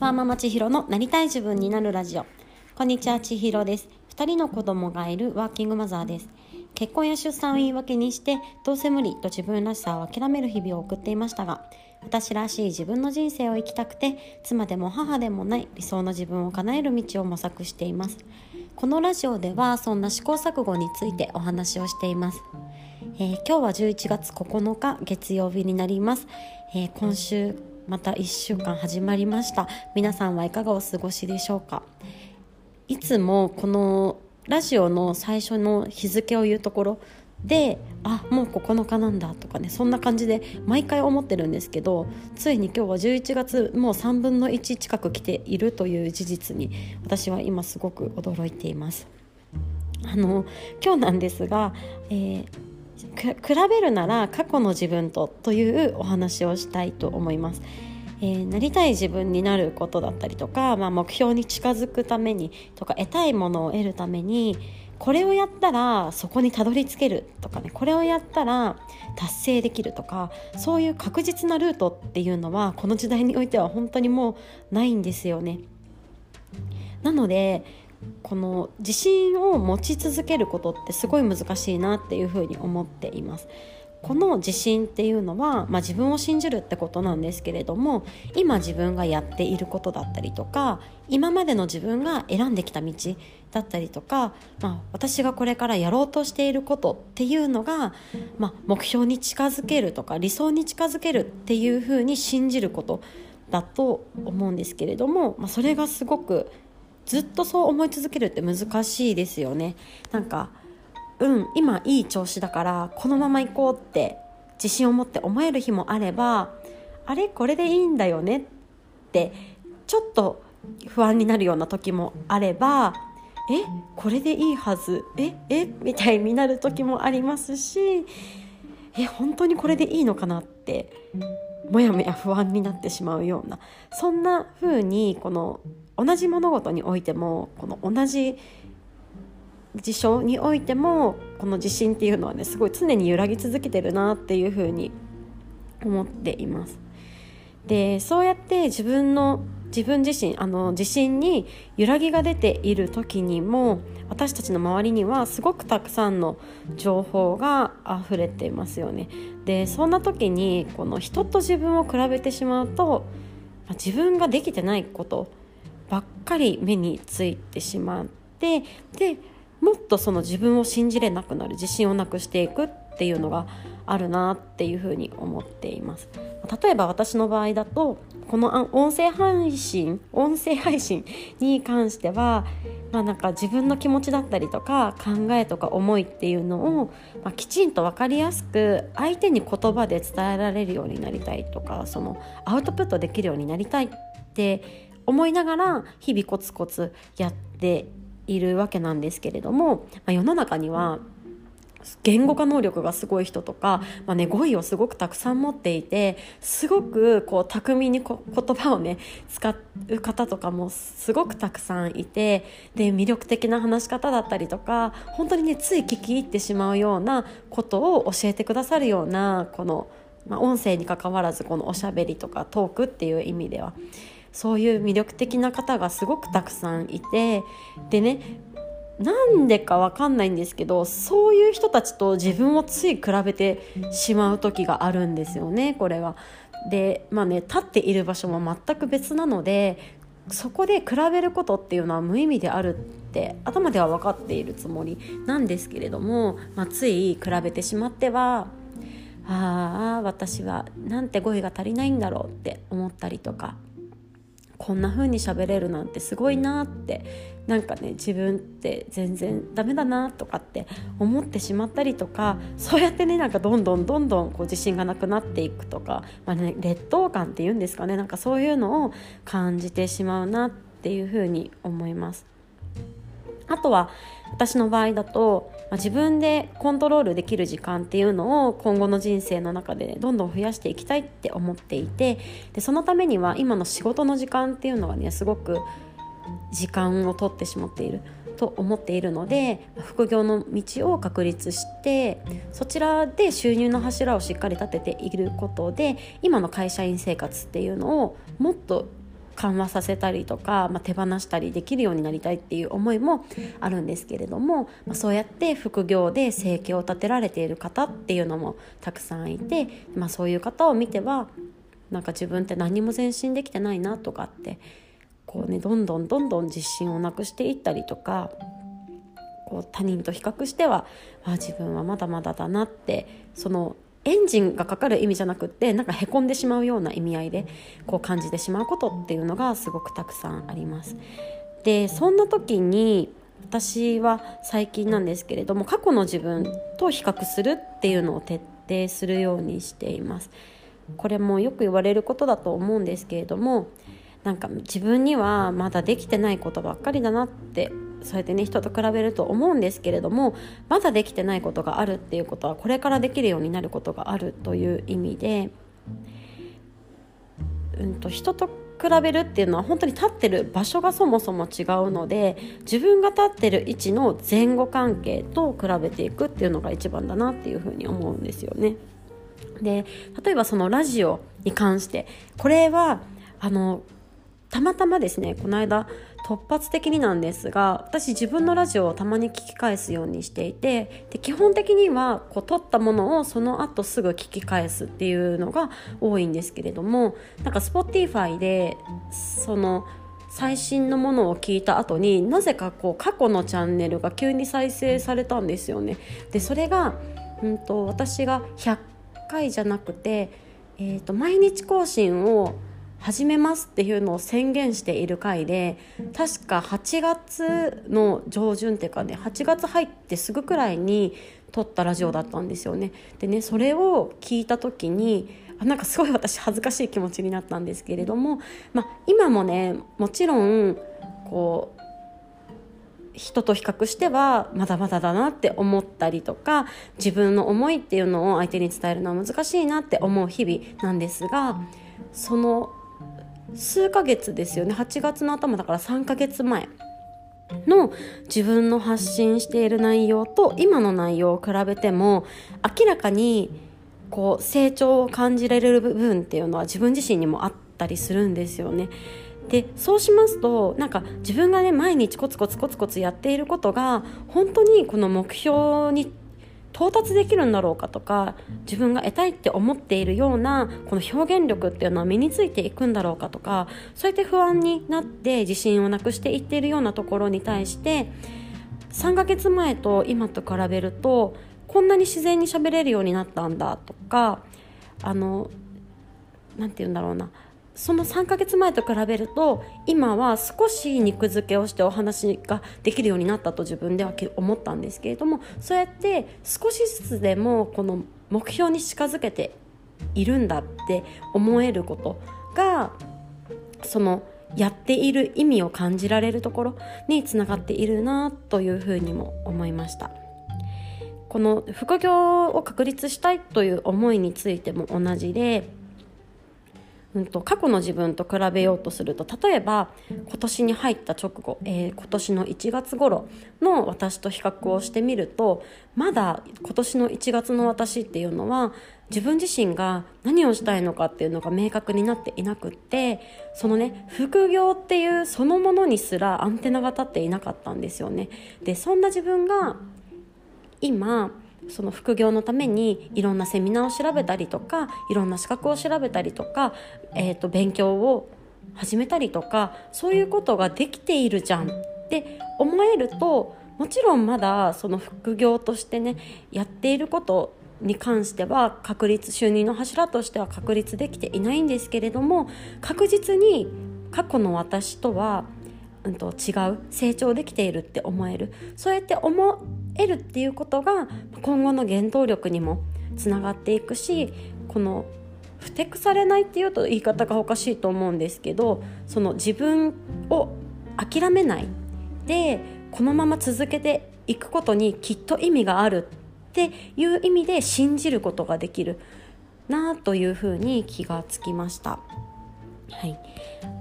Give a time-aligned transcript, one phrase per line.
[0.00, 2.26] ワーママ千尋のなりたい自分になるラジオ。
[2.76, 3.88] こんにちは千尋です。
[4.14, 6.28] 2人の子供がいるワーキングマザーです。
[6.76, 11.64] 結婚や出産を言い訳にしてどうせ無理と自分らしさを諦める日々を送っていましたが
[12.02, 18.18] 私らしい自分の人生を生きたくて妻でも母でもない理想の自分を叶える道を模索しています。
[18.76, 22.40] このラジオではそんな試行錯誤についてお話をしています。
[23.18, 26.28] えー、今日は11月9日月曜日になります、
[26.72, 27.56] えー、今週
[27.88, 29.66] また1週間始まりました。
[29.94, 31.82] 皆さんはいかがお過ごしでしょうか？
[32.86, 36.98] いつもこのラジオの最初の日付を言うところ
[37.42, 42.06] であもう9日なんだとかねそんな感じで毎回思ってるんですけど
[42.36, 46.70] ついに今日は11月もう3分の1近く来ているという事実に
[47.04, 49.06] 私は今すごく驚いています。
[50.04, 50.44] あの
[50.84, 51.72] 今日なんですが、
[52.10, 52.46] えー、
[53.16, 57.62] 比べるなら過去の自分とというお話をしたいと思います。
[58.20, 64.58] えー、なりたい自分になることだったりとか、まあ、目標に近づくためにとか得たいものを得るために
[64.98, 68.76] これをやったらそこにたどり着けるとかねこれをやったら
[69.16, 74.36] 達成できるとかそういう確実なルートっていうのはこの時代においては本当にも
[74.72, 75.60] うないんですよね。
[77.02, 77.64] なので
[78.22, 83.48] この自信を持ち続けることってすごい難しいなっていうふうに思っています。
[84.02, 92.92] この自信っていうのは、まあ、自分を信じるってことなんですけれども今自分がやっていることだったりとか今までの自分が選んできた道
[93.50, 97.92] だったりとか、まあ、私がこれからやろうとしていることっていうのが、
[98.38, 103.00] まあ、目標に近づけるとか理想に近づけるっていうふうに信じること
[103.50, 106.50] だと思うんですけれども、まあ、それがすごく
[107.08, 109.76] ずっとそう思い続けるって難しいですよね。
[110.12, 110.50] なんか
[111.18, 114.18] うん今いい調子だからこのまま行こうって
[114.62, 116.50] 自信を持って思える日もあれば
[117.06, 118.42] あれこれでいいんだよねっ
[119.10, 119.32] て
[119.86, 120.42] ちょっと
[120.86, 122.92] 不安になるような時もあれば
[123.50, 123.64] え
[123.96, 128.04] これでいいはずええみたいになる時もありますし
[128.98, 130.92] え本当にこれでいいのかなって
[131.70, 133.58] もやもや不安になってしまうような
[133.92, 135.60] そんな風にこの
[135.98, 138.38] 同じ物事においてもこの同じ
[139.74, 144.92] 事象においてもこの自信っていうのはねすごい常に揺らぎ続けてるなっていうふうに
[145.84, 146.78] 思っています。
[147.66, 156.38] でそうやって自分の自分自身あの自信に揺らぎが出ている時にも私たちの周りにはすごくたくさんの
[156.76, 159.08] 情報が溢れていますよね。
[159.44, 163.04] でそんな時にこの人と自分を比べてしまうと
[163.70, 165.30] 自分ができてないこと
[166.28, 168.06] かり目についてしまっ
[168.38, 168.60] て
[168.96, 169.16] で
[169.62, 172.68] もっとその自分を信じれなくなる自信をなくしていくっ
[172.98, 173.46] ていうのが
[173.86, 176.08] あるなっていうふうに思っています。
[176.62, 181.04] 例えば私の場合だとこの音声配信音声配信
[181.40, 182.44] に関しては、
[182.92, 186.92] まあ、なんか自分の気持ちだったりとか考えとか思いっていうのを、
[187.24, 193.88] まあ、きちんと分かりやすく相手に言葉で伝えられるようになりたいとかそのアウトプットできるようになりたいっ
[194.34, 197.86] て思いながら日々コツコツやって
[198.26, 200.98] いるわけなんですけれども、まあ、世の中には
[202.02, 208.98] 言語化能力がすごい人とか、まあね、語彙をすごくたくさん持っていてすごくこう巧みにこ言葉をね
[209.30, 209.54] 使
[209.88, 219.88] う方とかもすごくたくさんいてで魅力的な話し方だったりとか本当にねつい聞き入ってしまうようなことを教えてくださるようなこの、
[220.26, 223.72] まあ、音声にかかわらずこのおしゃべりとかトークっていう意味では。
[224.32, 227.42] そういう魅力的な方がすごくたくさんいて
[227.90, 228.20] でね
[228.98, 233.60] なんでかわかんないんですけどそういう人たちと自分をつい比べて
[233.92, 236.16] しまう時があるんですよねこれは。
[236.70, 239.78] でまあね立っている場所も全く別なので
[240.30, 242.78] そこで比べることっていうのは無意味であるっ
[243.12, 248.48] て頭では分かっているつもりなんですけれども、まあ、つい比べてしまっては
[249.26, 253.54] ああ私はなんて語彙が足りないんだろうって思ったりとか
[254.58, 257.04] こんな風に喋れるなんてすごいなって
[257.46, 260.66] なんかね自分って全然ダメだなとかって
[260.98, 268.92] 思ってしまったりとかそうやってねなんかどんどんどんどんこう自信がなくなっていくとか、まあね、劣等感っていうんですかねなんかそういうのを
[269.24, 272.26] 感じてしまうなっていう風に思います。
[273.48, 273.90] あとは
[274.32, 282.18] 私の場合だと、まあ、自分でコントロールできる時間っていうのを今後の人生の中でどんどん増やしていきたいって思っていて
[282.52, 285.58] でそのためには今の仕事の時間っていうのがねすごく
[286.52, 288.00] 時間を取ってしまっている
[288.38, 292.22] と思っているので副業の道を確立して
[292.52, 298.88] そちらで収入の柱をしっかり立てていることで今の会社員生活っていうのをもっと
[299.38, 303.24] 緩和させたりとか、まあ、手放したりできるようになりたいっていう思いも
[303.60, 311.28] あるんですけれども、まあ、そうやって副業で生計を立てられている方っていうのもたくさんいて、まあ、そういう方を見ては
[311.92, 314.58] なんか自分って何も前進できてないなとかって
[315.24, 318.30] こうねどんどんどんどん自信をなくしていったりとか
[319.46, 320.84] こう他人と比較しては
[321.24, 327.46] あ自分はまだまだだなってそのエンジンがかかる意味じゃなくってなんかへこんでしまうような意味合いで
[327.86, 330.96] こう感じてしまうことっていうのがすごくたくさんあります。
[331.64, 333.12] でそんな時に
[333.42, 336.46] 私は最近なんですけれども過去の自分
[336.78, 340.30] と比較するっていうのを徹底するようにしています。
[340.96, 343.68] これもよく言われることだと思うんですけれども
[344.24, 347.70] なんか自分にはまだできてないことばっかりだなって
[348.02, 350.34] そうやってね人と比べると思うんですけれども
[350.68, 355.50] まだできてないことがあるっていうことはこれからできるようになることがあるという意味で、
[357.78, 368.76] うんと、人と比べるっていうのは本当に立ってる場所がそもそも違うので自分が立ってる位置の前後関係と比べていくっていうのが一番だなっていうふうに思うんですよね。
[369.60, 369.84] で
[370.22, 372.06] 例えばそのラジオに関して
[372.36, 373.00] これは
[373.40, 373.82] あの
[374.50, 375.88] たまたまですねこの間
[376.24, 385.70] 突発的になんですが私自分のラジオをたまに聞き返すようにしていてで基本的にはこう撮ったものをその後すぐ聞き返すっていうのが
[386.00, 388.76] 多いんですけれどもなんか Spotify で
[389.10, 389.86] その
[390.30, 395.96] 最新のものを聞いた後になぜかこう過去のチャンネルが急に再生されたんですよね。
[396.30, 396.94] でそれが、
[397.42, 398.78] うんと、私が100
[399.30, 400.30] 回じゃなくて、
[400.78, 402.56] えーと毎日更新を
[403.00, 405.78] 始めますっていうのを宣言している回で
[406.16, 411.14] 確か8月の上旬っていうかね8月入ってすぐくらいに
[411.52, 412.92] 撮ったラジオだったんですよね。
[413.18, 415.28] でねそれを聞いた時に
[415.60, 418.40] あなんかすごい私恥ずかしい気持ちになったんですけれども、
[418.72, 420.76] まあ、今もねもちろん
[421.28, 421.78] こう
[423.14, 426.66] 人と比較してはまだまだだなって思ったりとか
[426.98, 431.60] 自分の思いっていうのを相手に伝えるのは難しいなって思う日々なんですが
[432.12, 432.72] その
[433.58, 436.68] 数ヶ月ですよね8月の頭だから3ヶ月前
[437.66, 437.92] の
[438.26, 442.24] 自分の発信している内容と今の内容を比べても
[442.78, 443.50] 明らかに
[444.10, 448.88] こう成長を感じられる部分っていうのは自分自身にもあったりするんですよね。
[449.48, 456.12] でそうしますとなんか自分がね毎日コツコツコツコツやっていることが本当にこの目標に
[456.72, 468.10] 到達できるんだろうかとか自分が得たいって思っているようなこの表現力っていうのは身についていくんだろうかとかそうやって不安になって自信をなくしていっているようなところに対して
[468.92, 471.34] 3ヶ月前と今と比べると
[471.66, 474.40] こんなに自然に喋れるようになったんだとか
[475.02, 475.50] あの
[476.56, 477.30] 何て言うんだろうな。
[477.78, 489.54] その3ヶ月前と比べると今は少し肉付けをしてお話ができるようになったと自分では思ったんですけれどもそうやって少しずつでもこの目標に近づけて
[490.16, 492.20] いるんだって思えること
[492.56, 492.90] が
[493.84, 494.24] その
[494.56, 500.10] やっている意味を感じられるところにつながっているなというふうにも思いました。
[501.28, 505.68] この副業を確立したいという思いについても同じで
[507.14, 513.28] うんと、過去の自分と比べようとすると例えば今年に入った直後、えー、今年の1月頃
[513.62, 515.62] の私と比較をしてみると
[515.96, 518.72] まだ今年の1月の私っていうのは
[519.08, 523.20] 自分自身が何をしたいのかっていうのが明確になっていなくって
[523.54, 528.28] そのね副業っていうそのものにすらアンテナが立っていなかったんですよね。
[528.62, 529.76] でそんな自分が
[530.82, 531.30] 今
[531.68, 536.74] その副業のためにいろんなセミナーを調べたりとかいろんな資格を調べたりとか、
[537.14, 538.30] えー、と勉強を
[538.74, 546.16] 始めたりとかそういうことができているじゃんって思えるともちろんまだその副業としてね
[546.50, 552.48] やっていることに関しては確立収入の柱としては確立できていないんですけれども
[552.80, 553.68] 確実に
[554.10, 555.44] 過去の私とは
[556.04, 558.52] うん、と違う成長できているって思える。
[558.76, 559.62] そうやって思
[559.98, 561.08] えるっていうことが
[561.42, 562.82] 今後の原動力にも
[563.16, 564.32] つながっていくし
[564.68, 565.04] この
[565.58, 569.94] ふてくされないっていうと言い方がおかしいと思うんですけどその自分
[570.30, 570.50] を
[570.96, 571.68] 諦めない
[572.26, 576.08] でこのまま続けていくことにきっと意味がある
[576.50, 578.98] っていう意味で信じることができる
[579.68, 581.98] なというふうに気がつきました。
[582.90, 583.18] はい、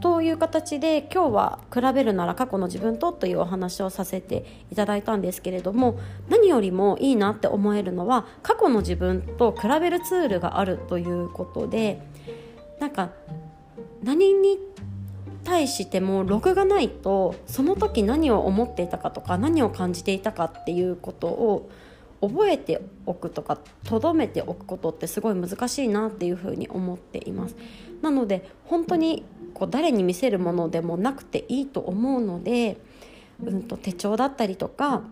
[0.00, 12.00] という形で今日は比べるなら過去の自分とというお話をさせていただいたんですけれども何よりもいいなって思えるのは過去の自分と比べるツールがあるということで
[12.80, 13.10] なんか
[14.02, 14.58] 何に
[15.44, 21.70] 対してもログがないとその時何を思っていたかとか何を感じていたかっていうことを
[22.20, 27.56] 覚えておくとか留めておくことってすごい難しいなっていうふうに思っています。
[28.04, 32.76] なので本当にこう誰に見せるものでもなくていいと思うので、
[33.42, 35.02] うんと、手帳だったりとか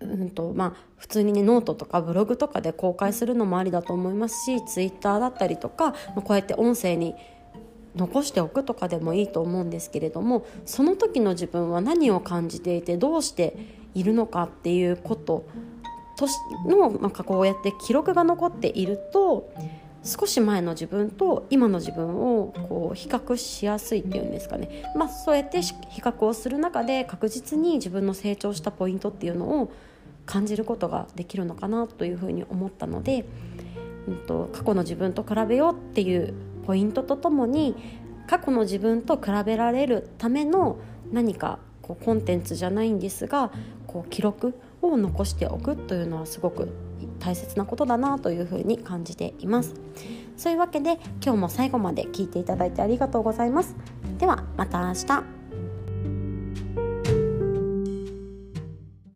[0.00, 7.14] うんとまあ、普通にねノートとかブログとかで公開するのもありだと思いますしツイッターだったりとか、ま、こうやって音声に
[7.94, 13.54] 残しておくとかでもいいと思うんですけれどもその時の自分は何を感じていてどうして
[13.94, 15.44] いるのかっていうこと
[16.16, 16.34] とし
[16.66, 19.52] のなんかこうやって記録が残っていると
[20.02, 29.72] 少し前の自分と今の自分をこう比較しやすいっていうんですかね、まあ、そうやって比較をする中で確実に自分の成長したポイントっていうのを
[30.24, 33.26] 感じることができるのかなというふうに思ったので、
[34.08, 36.34] うんと、過去の自分と比べようっていう
[36.66, 37.74] ポイントとともに
[38.26, 40.78] 過去の自分と比べられるための
[41.12, 43.50] 何かこうコンテンツじゃないんですが
[43.86, 46.68] こう記録を残しておくというのはすごく
[47.20, 49.74] 大切なことだなというふうに感じています。
[50.36, 53.76] そういうわけで今日も最後まで聞いていただいてありがとうございます。
[54.18, 55.39] ではまた明日。